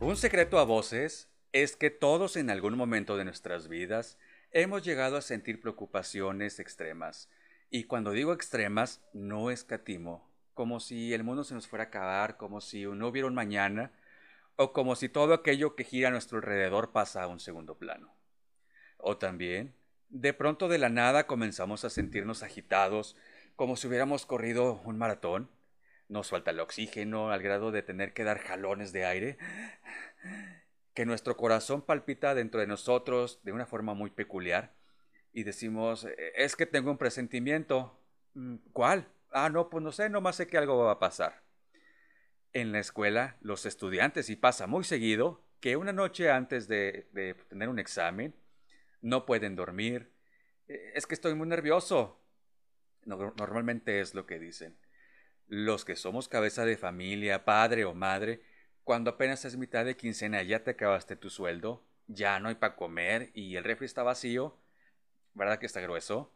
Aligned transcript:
Un 0.00 0.16
secreto 0.16 0.60
a 0.60 0.64
voces 0.64 1.28
es 1.52 1.74
que 1.74 1.90
todos 1.90 2.36
en 2.36 2.50
algún 2.50 2.76
momento 2.76 3.16
de 3.16 3.24
nuestras 3.24 3.66
vidas 3.66 4.16
hemos 4.52 4.84
llegado 4.84 5.16
a 5.16 5.22
sentir 5.22 5.60
preocupaciones 5.60 6.60
extremas. 6.60 7.28
Y 7.68 7.84
cuando 7.84 8.12
digo 8.12 8.32
extremas, 8.32 9.02
no 9.12 9.50
escatimo, 9.50 10.30
como 10.54 10.78
si 10.78 11.12
el 11.14 11.24
mundo 11.24 11.42
se 11.42 11.54
nos 11.54 11.66
fuera 11.66 11.86
a 11.86 11.88
acabar, 11.88 12.36
como 12.36 12.60
si 12.60 12.84
no 12.84 13.08
hubiera 13.08 13.26
un 13.26 13.34
mañana, 13.34 13.90
o 14.54 14.72
como 14.72 14.94
si 14.94 15.08
todo 15.08 15.34
aquello 15.34 15.74
que 15.74 15.82
gira 15.82 16.08
a 16.08 16.12
nuestro 16.12 16.38
alrededor 16.38 16.92
pasa 16.92 17.24
a 17.24 17.26
un 17.26 17.40
segundo 17.40 17.76
plano. 17.76 18.14
O 18.98 19.16
también, 19.16 19.74
de 20.10 20.32
pronto 20.32 20.68
de 20.68 20.78
la 20.78 20.90
nada 20.90 21.26
comenzamos 21.26 21.84
a 21.84 21.90
sentirnos 21.90 22.44
agitados, 22.44 23.16
como 23.56 23.74
si 23.74 23.88
hubiéramos 23.88 24.26
corrido 24.26 24.80
un 24.84 24.96
maratón. 24.96 25.50
Nos 26.08 26.30
falta 26.30 26.50
el 26.50 26.60
oxígeno 26.60 27.30
al 27.30 27.42
grado 27.42 27.70
de 27.70 27.82
tener 27.82 28.12
que 28.12 28.24
dar 28.24 28.38
jalones 28.38 28.92
de 28.92 29.04
aire 29.04 29.38
que 30.98 31.06
nuestro 31.06 31.36
corazón 31.36 31.82
palpita 31.82 32.34
dentro 32.34 32.60
de 32.60 32.66
nosotros 32.66 33.38
de 33.44 33.52
una 33.52 33.66
forma 33.66 33.94
muy 33.94 34.10
peculiar 34.10 34.74
y 35.32 35.44
decimos, 35.44 36.04
e, 36.04 36.32
es 36.34 36.56
que 36.56 36.66
tengo 36.66 36.90
un 36.90 36.98
presentimiento. 36.98 37.96
Mm, 38.34 38.56
¿Cuál? 38.72 39.06
Ah, 39.30 39.48
no, 39.48 39.70
pues 39.70 39.84
no 39.84 39.92
sé, 39.92 40.08
nomás 40.10 40.34
sé 40.34 40.48
que 40.48 40.58
algo 40.58 40.76
va 40.78 40.90
a 40.90 40.98
pasar. 40.98 41.44
En 42.52 42.72
la 42.72 42.80
escuela, 42.80 43.36
los 43.42 43.64
estudiantes, 43.64 44.28
y 44.30 44.34
pasa 44.34 44.66
muy 44.66 44.82
seguido, 44.82 45.44
que 45.60 45.76
una 45.76 45.92
noche 45.92 46.32
antes 46.32 46.66
de, 46.66 47.08
de 47.12 47.34
tener 47.48 47.68
un 47.68 47.78
examen, 47.78 48.34
no 49.00 49.24
pueden 49.24 49.54
dormir. 49.54 50.10
E, 50.66 50.92
es 50.96 51.06
que 51.06 51.14
estoy 51.14 51.34
muy 51.34 51.46
nervioso. 51.46 52.20
normalmente 53.04 54.00
es 54.00 54.14
lo 54.14 54.26
que 54.26 54.40
dicen. 54.40 54.76
Los 55.48 55.84
que 55.84 55.96
somos 55.96 56.28
cabeza 56.28 56.64
de 56.64 56.76
familia, 56.76 57.44
padre 57.44 57.84
o 57.84 57.94
madre, 57.94 58.42
cuando 58.84 59.10
apenas 59.10 59.44
es 59.44 59.56
mitad 59.56 59.84
de 59.84 59.96
quincena 59.96 60.42
ya 60.42 60.62
te 60.62 60.72
acabaste 60.72 61.16
tu 61.16 61.30
sueldo, 61.30 61.82
ya 62.06 62.38
no 62.40 62.48
hay 62.48 62.54
para 62.54 62.76
comer 62.76 63.30
y 63.34 63.56
el 63.56 63.64
refri 63.64 63.86
está 63.86 64.02
vacío, 64.02 64.56
¿verdad 65.34 65.58
que 65.58 65.66
está 65.66 65.80
grueso? 65.80 66.32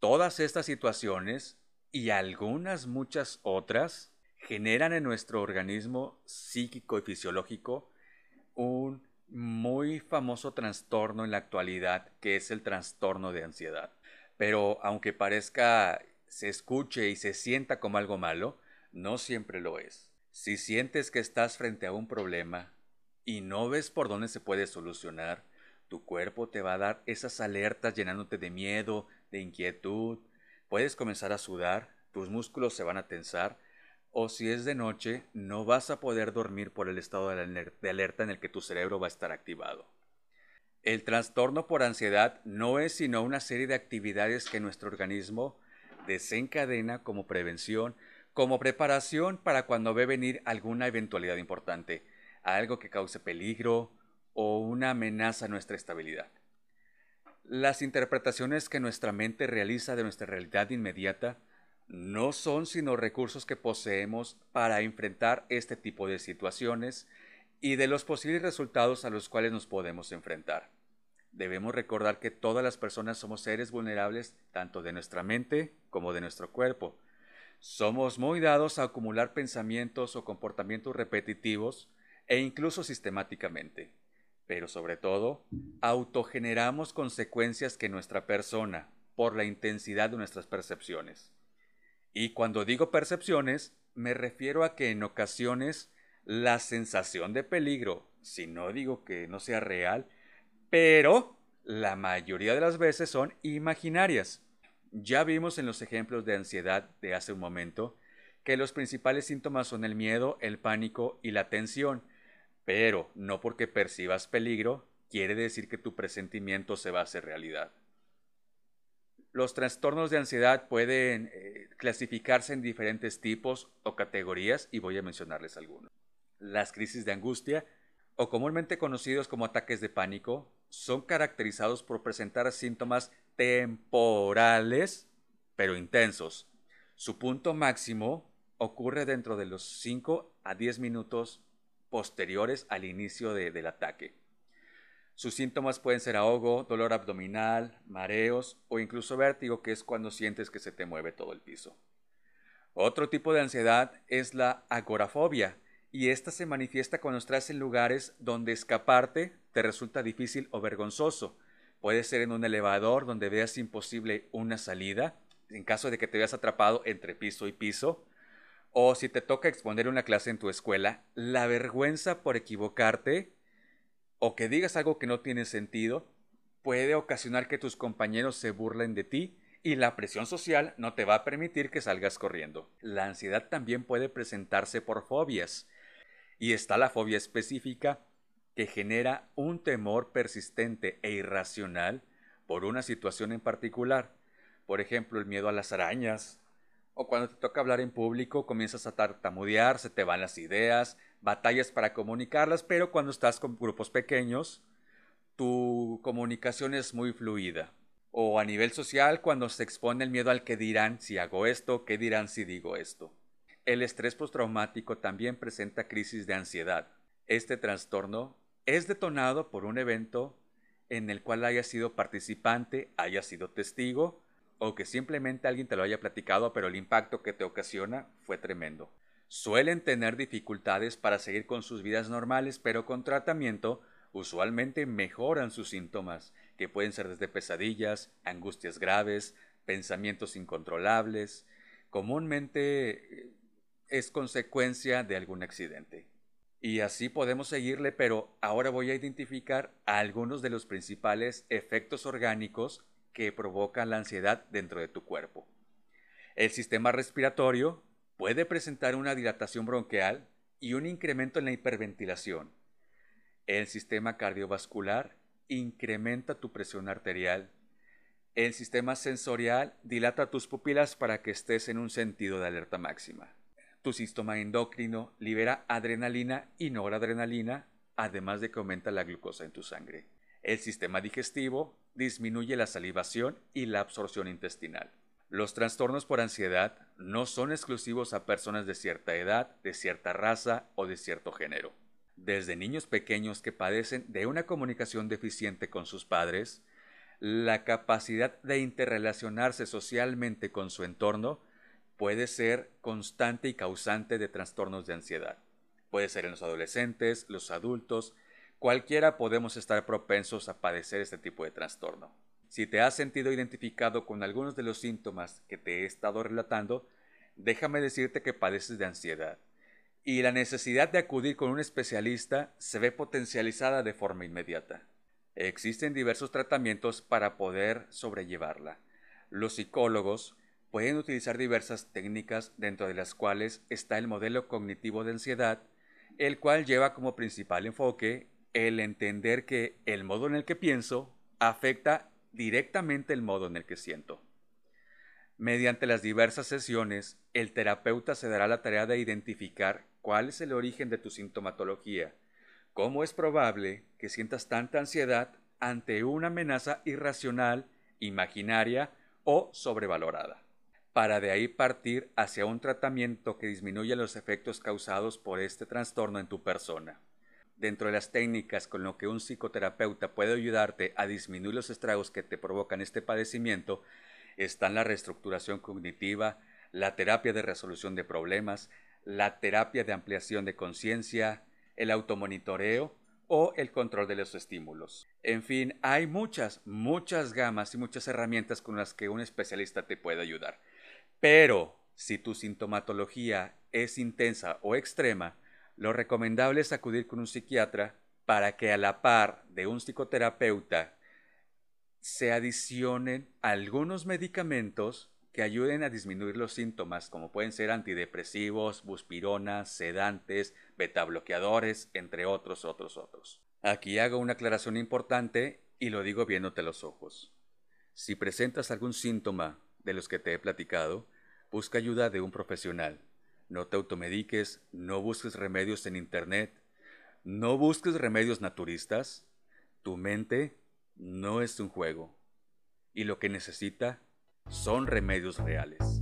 Todas 0.00 0.40
estas 0.40 0.66
situaciones 0.66 1.58
y 1.92 2.10
algunas 2.10 2.86
muchas 2.86 3.40
otras 3.42 4.12
generan 4.38 4.92
en 4.92 5.04
nuestro 5.04 5.40
organismo 5.40 6.20
psíquico 6.24 6.98
y 6.98 7.02
fisiológico 7.02 7.90
un 8.54 9.02
muy 9.28 10.00
famoso 10.00 10.52
trastorno 10.52 11.24
en 11.24 11.30
la 11.30 11.38
actualidad 11.38 12.10
que 12.20 12.36
es 12.36 12.50
el 12.50 12.62
trastorno 12.62 13.32
de 13.32 13.44
ansiedad. 13.44 13.92
Pero 14.36 14.78
aunque 14.82 15.12
parezca, 15.12 16.00
se 16.34 16.48
escuche 16.48 17.10
y 17.10 17.14
se 17.14 17.32
sienta 17.32 17.78
como 17.78 17.96
algo 17.96 18.18
malo, 18.18 18.58
no 18.90 19.18
siempre 19.18 19.60
lo 19.60 19.78
es. 19.78 20.10
Si 20.32 20.56
sientes 20.56 21.12
que 21.12 21.20
estás 21.20 21.56
frente 21.56 21.86
a 21.86 21.92
un 21.92 22.08
problema 22.08 22.72
y 23.24 23.40
no 23.40 23.68
ves 23.68 23.92
por 23.92 24.08
dónde 24.08 24.26
se 24.26 24.40
puede 24.40 24.66
solucionar, 24.66 25.44
tu 25.86 26.04
cuerpo 26.04 26.48
te 26.48 26.60
va 26.60 26.74
a 26.74 26.78
dar 26.78 27.02
esas 27.06 27.40
alertas 27.40 27.94
llenándote 27.94 28.36
de 28.36 28.50
miedo, 28.50 29.06
de 29.30 29.38
inquietud, 29.38 30.18
puedes 30.68 30.96
comenzar 30.96 31.30
a 31.30 31.38
sudar, 31.38 31.94
tus 32.10 32.28
músculos 32.30 32.74
se 32.74 32.82
van 32.82 32.96
a 32.96 33.06
tensar, 33.06 33.56
o 34.10 34.28
si 34.28 34.50
es 34.50 34.64
de 34.64 34.74
noche, 34.74 35.22
no 35.34 35.64
vas 35.64 35.88
a 35.90 36.00
poder 36.00 36.32
dormir 36.32 36.72
por 36.72 36.88
el 36.88 36.98
estado 36.98 37.28
de 37.28 37.88
alerta 37.90 38.24
en 38.24 38.30
el 38.30 38.40
que 38.40 38.48
tu 38.48 38.60
cerebro 38.60 38.98
va 38.98 39.06
a 39.06 39.14
estar 39.14 39.30
activado. 39.30 39.86
El 40.82 41.04
trastorno 41.04 41.68
por 41.68 41.84
ansiedad 41.84 42.40
no 42.44 42.80
es 42.80 42.92
sino 42.92 43.22
una 43.22 43.38
serie 43.38 43.68
de 43.68 43.74
actividades 43.74 44.50
que 44.50 44.58
nuestro 44.58 44.88
organismo 44.88 45.60
desencadena 46.06 47.02
como 47.02 47.26
prevención 47.26 47.94
como 48.34 48.58
preparación 48.58 49.38
para 49.38 49.64
cuando 49.64 49.94
ve 49.94 50.06
venir 50.06 50.42
alguna 50.44 50.88
eventualidad 50.88 51.36
importante, 51.36 52.02
algo 52.42 52.80
que 52.80 52.90
cause 52.90 53.20
peligro 53.20 53.92
o 54.34 54.58
una 54.58 54.90
amenaza 54.90 55.46
a 55.46 55.48
nuestra 55.48 55.76
estabilidad. 55.76 56.26
Las 57.44 57.80
interpretaciones 57.80 58.68
que 58.68 58.80
nuestra 58.80 59.12
mente 59.12 59.46
realiza 59.46 59.94
de 59.94 60.02
nuestra 60.02 60.26
realidad 60.26 60.70
inmediata 60.70 61.38
no 61.86 62.32
son 62.32 62.66
sino 62.66 62.96
recursos 62.96 63.46
que 63.46 63.56
poseemos 63.56 64.36
para 64.50 64.80
enfrentar 64.80 65.46
este 65.48 65.76
tipo 65.76 66.08
de 66.08 66.18
situaciones 66.18 67.06
y 67.60 67.76
de 67.76 67.86
los 67.86 68.04
posibles 68.04 68.42
resultados 68.42 69.04
a 69.04 69.10
los 69.10 69.28
cuales 69.28 69.52
nos 69.52 69.66
podemos 69.66 70.10
enfrentar. 70.10 70.73
Debemos 71.34 71.74
recordar 71.74 72.20
que 72.20 72.30
todas 72.30 72.62
las 72.62 72.76
personas 72.76 73.18
somos 73.18 73.40
seres 73.40 73.72
vulnerables 73.72 74.34
tanto 74.52 74.82
de 74.82 74.92
nuestra 74.92 75.22
mente 75.22 75.74
como 75.90 76.12
de 76.12 76.20
nuestro 76.20 76.50
cuerpo, 76.50 76.96
somos 77.58 78.18
muy 78.18 78.40
dados 78.40 78.78
a 78.78 78.84
acumular 78.84 79.32
pensamientos 79.32 80.16
o 80.16 80.24
comportamientos 80.24 80.94
repetitivos 80.94 81.88
e 82.28 82.38
incluso 82.38 82.84
sistemáticamente, 82.84 83.90
pero 84.46 84.68
sobre 84.68 84.96
todo, 84.96 85.44
autogeneramos 85.80 86.92
consecuencias 86.92 87.76
que 87.76 87.88
nuestra 87.88 88.26
persona, 88.26 88.90
por 89.16 89.34
la 89.34 89.44
intensidad 89.44 90.10
de 90.10 90.16
nuestras 90.16 90.46
percepciones. 90.46 91.32
Y 92.12 92.30
cuando 92.30 92.64
digo 92.64 92.90
percepciones, 92.90 93.76
me 93.94 94.14
refiero 94.14 94.62
a 94.62 94.76
que 94.76 94.90
en 94.90 95.02
ocasiones 95.02 95.90
la 96.24 96.58
sensación 96.58 97.32
de 97.32 97.44
peligro, 97.44 98.06
si 98.22 98.46
no 98.46 98.72
digo 98.72 99.04
que 99.04 99.26
no 99.26 99.40
sea 99.40 99.60
real, 99.60 100.06
pero 100.74 101.38
la 101.62 101.94
mayoría 101.94 102.52
de 102.52 102.60
las 102.60 102.78
veces 102.78 103.08
son 103.08 103.32
imaginarias. 103.42 104.42
Ya 104.90 105.22
vimos 105.22 105.56
en 105.58 105.66
los 105.66 105.82
ejemplos 105.82 106.24
de 106.24 106.34
ansiedad 106.34 106.90
de 107.00 107.14
hace 107.14 107.32
un 107.32 107.38
momento 107.38 107.96
que 108.42 108.56
los 108.56 108.72
principales 108.72 109.24
síntomas 109.24 109.68
son 109.68 109.84
el 109.84 109.94
miedo, 109.94 110.36
el 110.40 110.58
pánico 110.58 111.20
y 111.22 111.30
la 111.30 111.48
tensión, 111.48 112.02
pero 112.64 113.08
no 113.14 113.38
porque 113.38 113.68
percibas 113.68 114.26
peligro 114.26 114.88
quiere 115.08 115.36
decir 115.36 115.68
que 115.68 115.78
tu 115.78 115.94
presentimiento 115.94 116.76
se 116.76 116.90
va 116.90 116.98
a 116.98 117.04
hacer 117.04 117.24
realidad. 117.24 117.70
Los 119.30 119.54
trastornos 119.54 120.10
de 120.10 120.18
ansiedad 120.18 120.66
pueden 120.66 121.30
eh, 121.32 121.68
clasificarse 121.76 122.52
en 122.52 122.62
diferentes 122.62 123.20
tipos 123.20 123.70
o 123.84 123.94
categorías 123.94 124.68
y 124.72 124.80
voy 124.80 124.98
a 124.98 125.02
mencionarles 125.02 125.56
algunos. 125.56 125.92
Las 126.40 126.72
crisis 126.72 127.04
de 127.04 127.12
angustia, 127.12 127.64
o 128.16 128.28
comúnmente 128.28 128.76
conocidos 128.76 129.28
como 129.28 129.44
ataques 129.44 129.80
de 129.80 129.88
pánico, 129.88 130.52
son 130.68 131.02
caracterizados 131.02 131.82
por 131.82 132.02
presentar 132.02 132.50
síntomas 132.52 133.10
temporales, 133.36 135.08
pero 135.56 135.76
intensos. 135.76 136.48
Su 136.94 137.18
punto 137.18 137.54
máximo 137.54 138.32
ocurre 138.58 139.04
dentro 139.04 139.36
de 139.36 139.46
los 139.46 139.62
5 139.80 140.32
a 140.44 140.54
10 140.54 140.78
minutos 140.78 141.42
posteriores 141.90 142.66
al 142.68 142.84
inicio 142.84 143.34
del 143.34 143.66
ataque. 143.66 144.14
Sus 145.16 145.34
síntomas 145.34 145.78
pueden 145.78 146.00
ser 146.00 146.16
ahogo, 146.16 146.64
dolor 146.64 146.92
abdominal, 146.92 147.78
mareos 147.86 148.58
o 148.68 148.80
incluso 148.80 149.16
vértigo, 149.16 149.62
que 149.62 149.70
es 149.70 149.84
cuando 149.84 150.10
sientes 150.10 150.50
que 150.50 150.58
se 150.58 150.72
te 150.72 150.86
mueve 150.86 151.12
todo 151.12 151.32
el 151.32 151.40
piso. 151.40 151.76
Otro 152.72 153.08
tipo 153.08 153.32
de 153.32 153.40
ansiedad 153.40 153.92
es 154.08 154.34
la 154.34 154.66
agorafobia, 154.68 155.56
y 155.94 156.10
esta 156.10 156.32
se 156.32 156.44
manifiesta 156.44 157.00
cuando 157.00 157.18
estás 157.18 157.50
en 157.50 157.60
lugares 157.60 158.16
donde 158.18 158.50
escaparte 158.50 159.36
te 159.52 159.62
resulta 159.62 160.02
difícil 160.02 160.48
o 160.50 160.60
vergonzoso. 160.60 161.38
Puede 161.80 162.02
ser 162.02 162.20
en 162.20 162.32
un 162.32 162.44
elevador 162.44 163.06
donde 163.06 163.28
veas 163.28 163.56
imposible 163.58 164.28
una 164.32 164.58
salida, 164.58 165.20
en 165.50 165.62
caso 165.62 165.92
de 165.92 165.98
que 165.98 166.08
te 166.08 166.18
veas 166.18 166.34
atrapado 166.34 166.82
entre 166.84 167.14
piso 167.14 167.46
y 167.46 167.52
piso, 167.52 168.04
o 168.72 168.96
si 168.96 169.08
te 169.08 169.20
toca 169.20 169.48
exponer 169.48 169.86
una 169.86 170.02
clase 170.02 170.30
en 170.30 170.38
tu 170.38 170.50
escuela, 170.50 171.04
la 171.14 171.46
vergüenza 171.46 172.24
por 172.24 172.34
equivocarte 172.34 173.32
o 174.18 174.34
que 174.34 174.48
digas 174.48 174.74
algo 174.74 174.98
que 174.98 175.06
no 175.06 175.20
tiene 175.20 175.44
sentido 175.44 176.08
puede 176.62 176.96
ocasionar 176.96 177.46
que 177.46 177.58
tus 177.58 177.76
compañeros 177.76 178.34
se 178.34 178.50
burlen 178.50 178.96
de 178.96 179.04
ti 179.04 179.38
y 179.62 179.76
la 179.76 179.94
presión 179.94 180.26
social 180.26 180.74
no 180.76 180.94
te 180.94 181.04
va 181.04 181.14
a 181.14 181.24
permitir 181.24 181.70
que 181.70 181.80
salgas 181.80 182.18
corriendo. 182.18 182.68
La 182.80 183.06
ansiedad 183.06 183.48
también 183.48 183.84
puede 183.84 184.08
presentarse 184.08 184.80
por 184.82 185.06
fobias, 185.06 185.68
y 186.38 186.52
está 186.52 186.76
la 186.76 186.90
fobia 186.90 187.16
específica 187.16 188.00
que 188.54 188.66
genera 188.66 189.28
un 189.34 189.62
temor 189.62 190.12
persistente 190.12 190.98
e 191.02 191.10
irracional 191.10 192.02
por 192.46 192.64
una 192.64 192.82
situación 192.82 193.32
en 193.32 193.40
particular. 193.40 194.14
Por 194.66 194.80
ejemplo, 194.80 195.18
el 195.18 195.26
miedo 195.26 195.48
a 195.48 195.52
las 195.52 195.72
arañas. 195.72 196.40
O 196.94 197.08
cuando 197.08 197.28
te 197.28 197.36
toca 197.36 197.60
hablar 197.60 197.80
en 197.80 197.90
público, 197.90 198.46
comienzas 198.46 198.86
a 198.86 198.94
tartamudear, 198.94 199.78
se 199.80 199.90
te 199.90 200.04
van 200.04 200.20
las 200.20 200.38
ideas, 200.38 200.96
batallas 201.20 201.72
para 201.72 201.92
comunicarlas, 201.92 202.62
pero 202.62 202.92
cuando 202.92 203.10
estás 203.10 203.40
con 203.40 203.58
grupos 203.58 203.90
pequeños, 203.90 204.62
tu 205.34 206.00
comunicación 206.04 206.74
es 206.74 206.94
muy 206.94 207.12
fluida. 207.12 207.72
O 208.12 208.38
a 208.38 208.44
nivel 208.44 208.70
social, 208.70 209.22
cuando 209.22 209.48
se 209.48 209.64
expone 209.64 210.04
el 210.04 210.10
miedo 210.10 210.30
al 210.30 210.44
que 210.44 210.56
dirán 210.56 211.00
si 211.00 211.18
hago 211.18 211.46
esto, 211.46 211.84
qué 211.84 211.98
dirán 211.98 212.28
si 212.28 212.44
digo 212.44 212.76
esto. 212.76 213.12
El 213.66 213.80
estrés 213.80 214.14
postraumático 214.14 214.98
también 214.98 215.36
presenta 215.36 215.88
crisis 215.88 216.26
de 216.26 216.34
ansiedad. 216.34 216.88
Este 217.26 217.56
trastorno 217.56 218.36
es 218.66 218.86
detonado 218.86 219.50
por 219.50 219.64
un 219.64 219.78
evento 219.78 220.36
en 220.90 221.08
el 221.08 221.22
cual 221.22 221.46
haya 221.46 221.62
sido 221.62 221.94
participante, 221.94 222.90
haya 222.98 223.22
sido 223.22 223.48
testigo 223.48 224.22
o 224.58 224.74
que 224.74 224.84
simplemente 224.84 225.48
alguien 225.48 225.66
te 225.66 225.76
lo 225.76 225.82
haya 225.82 225.98
platicado, 225.98 226.52
pero 226.52 226.66
el 226.66 226.76
impacto 226.76 227.22
que 227.22 227.32
te 227.32 227.44
ocasiona 227.44 228.06
fue 228.26 228.36
tremendo. 228.36 228.92
suelen 229.28 229.80
tener 229.80 230.16
dificultades 230.16 230.96
para 230.96 231.18
seguir 231.18 231.46
con 231.46 231.62
sus 231.62 231.82
vidas 231.82 232.08
normales, 232.08 232.58
pero 232.58 232.86
con 232.86 233.02
tratamiento 233.02 233.80
usualmente 234.12 234.86
mejoran 234.86 235.50
sus 235.50 235.70
síntomas, 235.70 236.32
que 236.56 236.68
pueden 236.68 236.92
ser 236.92 237.08
desde 237.08 237.26
pesadillas, 237.26 238.12
angustias 238.22 238.78
graves, 238.78 239.34
pensamientos 239.64 240.36
incontrolables, 240.36 241.46
comúnmente 241.90 243.32
es 243.88 244.10
consecuencia 244.10 245.02
de 245.02 245.16
algún 245.16 245.42
accidente. 245.42 246.06
Y 246.60 246.80
así 246.80 247.08
podemos 247.08 247.48
seguirle, 247.48 247.92
pero 247.92 248.36
ahora 248.40 248.70
voy 248.70 248.90
a 248.90 248.94
identificar 248.94 249.74
algunos 249.84 250.40
de 250.40 250.50
los 250.50 250.64
principales 250.64 251.44
efectos 251.50 252.06
orgánicos 252.06 252.82
que 253.12 253.32
provocan 253.32 253.90
la 253.90 253.98
ansiedad 253.98 254.46
dentro 254.50 254.80
de 254.80 254.88
tu 254.88 255.04
cuerpo. 255.04 255.46
El 256.36 256.50
sistema 256.50 256.90
respiratorio 256.90 257.82
puede 258.16 258.46
presentar 258.46 258.96
una 258.96 259.14
dilatación 259.14 259.66
bronquial 259.66 260.26
y 260.58 260.72
un 260.72 260.86
incremento 260.86 261.38
en 261.38 261.44
la 261.44 261.52
hiperventilación. 261.52 262.50
El 263.46 263.66
sistema 263.66 264.16
cardiovascular 264.16 265.16
incrementa 265.48 266.40
tu 266.40 266.50
presión 266.50 266.88
arterial. 266.88 267.50
El 268.34 268.54
sistema 268.54 268.96
sensorial 268.96 269.74
dilata 269.82 270.30
tus 270.30 270.46
pupilas 270.46 270.96
para 270.96 271.20
que 271.20 271.30
estés 271.30 271.68
en 271.68 271.76
un 271.76 271.90
sentido 271.90 272.40
de 272.40 272.46
alerta 272.46 272.78
máxima. 272.78 273.34
Tu 273.84 273.92
sistema 273.92 274.38
endocrino 274.38 275.12
libera 275.18 275.66
adrenalina 275.68 276.48
y 276.56 276.70
noradrenalina, 276.70 277.66
además 277.96 278.40
de 278.40 278.50
que 278.50 278.58
aumenta 278.58 278.90
la 278.90 279.04
glucosa 279.04 279.44
en 279.44 279.50
tu 279.50 279.62
sangre. 279.62 280.06
El 280.42 280.58
sistema 280.58 281.02
digestivo 281.02 281.76
disminuye 281.94 282.56
la 282.56 282.66
salivación 282.66 283.38
y 283.52 283.66
la 283.66 283.80
absorción 283.80 284.26
intestinal. 284.26 284.90
Los 285.28 285.52
trastornos 285.52 286.06
por 286.06 286.22
ansiedad 286.22 286.78
no 286.96 287.26
son 287.26 287.52
exclusivos 287.52 288.14
a 288.14 288.24
personas 288.24 288.64
de 288.64 288.74
cierta 288.74 289.16
edad, 289.16 289.54
de 289.62 289.74
cierta 289.74 290.14
raza 290.14 290.64
o 290.76 290.86
de 290.86 290.96
cierto 290.96 291.30
género. 291.30 291.74
Desde 292.16 292.56
niños 292.56 292.86
pequeños 292.86 293.42
que 293.42 293.52
padecen 293.52 294.06
de 294.08 294.24
una 294.24 294.46
comunicación 294.46 295.10
deficiente 295.10 295.68
con 295.68 295.84
sus 295.84 296.06
padres, 296.06 296.62
la 297.20 297.64
capacidad 297.64 298.40
de 298.40 298.60
interrelacionarse 298.60 299.66
socialmente 299.66 300.50
con 300.52 300.70
su 300.70 300.84
entorno 300.84 301.38
puede 301.96 302.26
ser 302.26 302.70
constante 302.80 303.48
y 303.48 303.54
causante 303.54 304.18
de 304.18 304.28
trastornos 304.28 304.86
de 304.86 304.94
ansiedad. 304.94 305.38
Puede 305.90 306.08
ser 306.08 306.24
en 306.24 306.32
los 306.32 306.42
adolescentes, 306.42 307.26
los 307.28 307.50
adultos, 307.50 308.14
cualquiera 308.58 309.16
podemos 309.16 309.56
estar 309.56 309.86
propensos 309.86 310.48
a 310.48 310.60
padecer 310.60 311.00
este 311.00 311.18
tipo 311.18 311.44
de 311.44 311.50
trastorno. 311.50 312.14
Si 312.48 312.66
te 312.66 312.80
has 312.80 312.94
sentido 312.94 313.32
identificado 313.32 314.06
con 314.06 314.22
algunos 314.22 314.56
de 314.56 314.62
los 314.62 314.78
síntomas 314.78 315.42
que 315.48 315.58
te 315.58 315.82
he 315.82 315.84
estado 315.86 316.22
relatando, 316.22 316.88
déjame 317.36 317.80
decirte 317.80 318.22
que 318.22 318.34
padeces 318.34 318.78
de 318.78 318.86
ansiedad 318.86 319.38
y 320.04 320.20
la 320.20 320.32
necesidad 320.32 320.90
de 320.90 320.98
acudir 320.98 321.34
con 321.34 321.50
un 321.50 321.58
especialista 321.58 322.54
se 322.58 322.78
ve 322.78 322.92
potencializada 322.92 323.82
de 323.82 323.94
forma 323.94 324.26
inmediata. 324.26 324.82
Existen 325.34 325.94
diversos 325.94 326.30
tratamientos 326.30 327.00
para 327.00 327.38
poder 327.38 327.86
sobrellevarla. 327.88 328.78
Los 329.30 329.54
psicólogos 329.54 330.36
pueden 330.74 330.96
utilizar 330.96 331.38
diversas 331.38 331.92
técnicas 331.92 332.52
dentro 332.56 332.88
de 332.88 332.94
las 332.94 333.14
cuales 333.14 333.62
está 333.70 333.96
el 333.96 334.08
modelo 334.08 334.48
cognitivo 334.48 335.04
de 335.04 335.12
ansiedad, 335.12 335.62
el 336.18 336.40
cual 336.40 336.64
lleva 336.64 336.94
como 336.94 337.14
principal 337.14 337.66
enfoque 337.66 338.26
el 338.54 338.80
entender 338.80 339.44
que 339.44 339.78
el 339.86 340.02
modo 340.02 340.26
en 340.26 340.34
el 340.34 340.44
que 340.44 340.56
pienso 340.56 341.16
afecta 341.38 342.10
directamente 342.32 343.12
el 343.12 343.22
modo 343.22 343.46
en 343.46 343.56
el 343.56 343.64
que 343.66 343.76
siento. 343.76 344.20
Mediante 345.38 345.86
las 345.86 346.02
diversas 346.02 346.48
sesiones, 346.48 347.20
el 347.34 347.52
terapeuta 347.52 348.16
se 348.16 348.28
dará 348.28 348.48
la 348.48 348.60
tarea 348.60 348.86
de 348.86 348.98
identificar 348.98 349.86
cuál 350.02 350.30
es 350.30 350.40
el 350.40 350.52
origen 350.52 350.90
de 350.90 350.98
tu 350.98 351.10
sintomatología, 351.10 352.16
cómo 352.72 353.04
es 353.04 353.14
probable 353.14 353.84
que 353.96 354.08
sientas 354.08 354.48
tanta 354.48 354.80
ansiedad 354.80 355.36
ante 355.60 356.02
una 356.02 356.26
amenaza 356.26 356.82
irracional, 356.84 357.66
imaginaria 358.00 358.90
o 359.22 359.50
sobrevalorada, 359.52 360.43
para 360.94 361.18
de 361.18 361.32
ahí 361.32 361.48
partir 361.48 362.08
hacia 362.14 362.46
un 362.46 362.60
tratamiento 362.60 363.36
que 363.36 363.48
disminuya 363.48 363.96
los 363.96 364.14
efectos 364.14 364.60
causados 364.60 365.18
por 365.18 365.40
este 365.40 365.66
trastorno 365.66 366.20
en 366.20 366.28
tu 366.28 366.44
persona. 366.44 367.00
Dentro 367.56 367.88
de 367.88 367.94
las 367.94 368.12
técnicas 368.12 368.68
con 368.68 368.84
lo 368.84 368.96
que 368.96 369.08
un 369.08 369.18
psicoterapeuta 369.18 370.14
puede 370.14 370.34
ayudarte 370.34 370.94
a 370.96 371.08
disminuir 371.08 371.56
los 371.56 371.68
estragos 371.68 372.12
que 372.12 372.22
te 372.22 372.38
provocan 372.38 372.80
este 372.80 373.02
padecimiento 373.02 373.82
están 374.36 374.74
la 374.74 374.84
reestructuración 374.84 375.58
cognitiva, 375.58 376.38
la 376.70 376.94
terapia 376.94 377.32
de 377.32 377.42
resolución 377.42 377.96
de 377.96 378.04
problemas, 378.04 378.70
la 379.04 379.40
terapia 379.40 379.82
de 379.82 379.92
ampliación 379.92 380.44
de 380.44 380.54
conciencia, 380.54 381.42
el 381.74 381.90
automonitoreo 381.90 382.94
o 383.26 383.52
el 383.56 383.72
control 383.72 384.06
de 384.06 384.14
los 384.14 384.36
estímulos. 384.36 385.08
En 385.24 385.42
fin, 385.42 385.76
hay 385.82 386.06
muchas, 386.06 386.60
muchas 386.64 387.32
gamas 387.32 387.74
y 387.74 387.78
muchas 387.78 388.06
herramientas 388.06 388.62
con 388.62 388.76
las 388.76 388.94
que 388.94 389.08
un 389.08 389.20
especialista 389.20 389.88
te 389.88 389.96
puede 389.96 390.20
ayudar. 390.20 390.60
Pero 391.24 391.74
si 391.94 392.18
tu 392.18 392.34
sintomatología 392.34 393.56
es 393.72 393.96
intensa 393.96 394.58
o 394.60 394.76
extrema, 394.76 395.38
lo 395.74 395.94
recomendable 395.94 396.60
es 396.60 396.70
acudir 396.70 397.06
con 397.06 397.18
un 397.18 397.26
psiquiatra 397.26 397.98
para 398.26 398.58
que 398.58 398.74
a 398.74 398.76
la 398.76 399.00
par 399.00 399.42
de 399.48 399.66
un 399.66 399.80
psicoterapeuta 399.80 400.98
se 401.98 402.30
adicionen 402.30 403.26
algunos 403.40 404.04
medicamentos 404.04 405.14
que 405.32 405.40
ayuden 405.40 405.82
a 405.82 405.88
disminuir 405.88 406.36
los 406.36 406.52
síntomas, 406.52 407.08
como 407.08 407.32
pueden 407.32 407.52
ser 407.52 407.70
antidepresivos, 407.70 408.84
buspironas, 408.84 409.74
sedantes, 409.74 410.52
betabloqueadores, 410.76 411.88
entre 411.94 412.26
otros, 412.26 412.66
otros, 412.66 412.98
otros. 412.98 413.40
Aquí 413.62 413.98
hago 413.98 414.18
una 414.18 414.34
aclaración 414.34 414.76
importante 414.76 415.64
y 415.78 415.88
lo 415.88 416.02
digo 416.02 416.26
viéndote 416.26 416.62
los 416.62 416.84
ojos. 416.84 417.32
Si 417.94 418.14
presentas 418.14 418.70
algún 418.70 418.92
síntoma 418.92 419.58
de 419.84 419.94
los 419.94 420.06
que 420.06 420.18
te 420.18 420.34
he 420.34 420.38
platicado, 420.38 421.06
busca 421.54 421.78
ayuda 421.78 422.10
de 422.10 422.20
un 422.20 422.32
profesional. 422.32 423.00
No 423.48 423.68
te 423.68 423.76
automediques, 423.76 424.60
no 424.72 425.00
busques 425.00 425.36
remedios 425.36 425.86
en 425.86 425.94
Internet, 425.94 426.52
no 427.22 427.56
busques 427.56 427.94
remedios 427.94 428.40
naturistas. 428.40 429.24
Tu 429.84 429.96
mente 429.96 430.58
no 430.96 431.42
es 431.42 431.60
un 431.60 431.68
juego 431.68 432.12
y 432.92 433.04
lo 433.04 433.20
que 433.20 433.28
necesita 433.28 434.02
son 434.48 434.88
remedios 434.88 435.38
reales. 435.38 435.93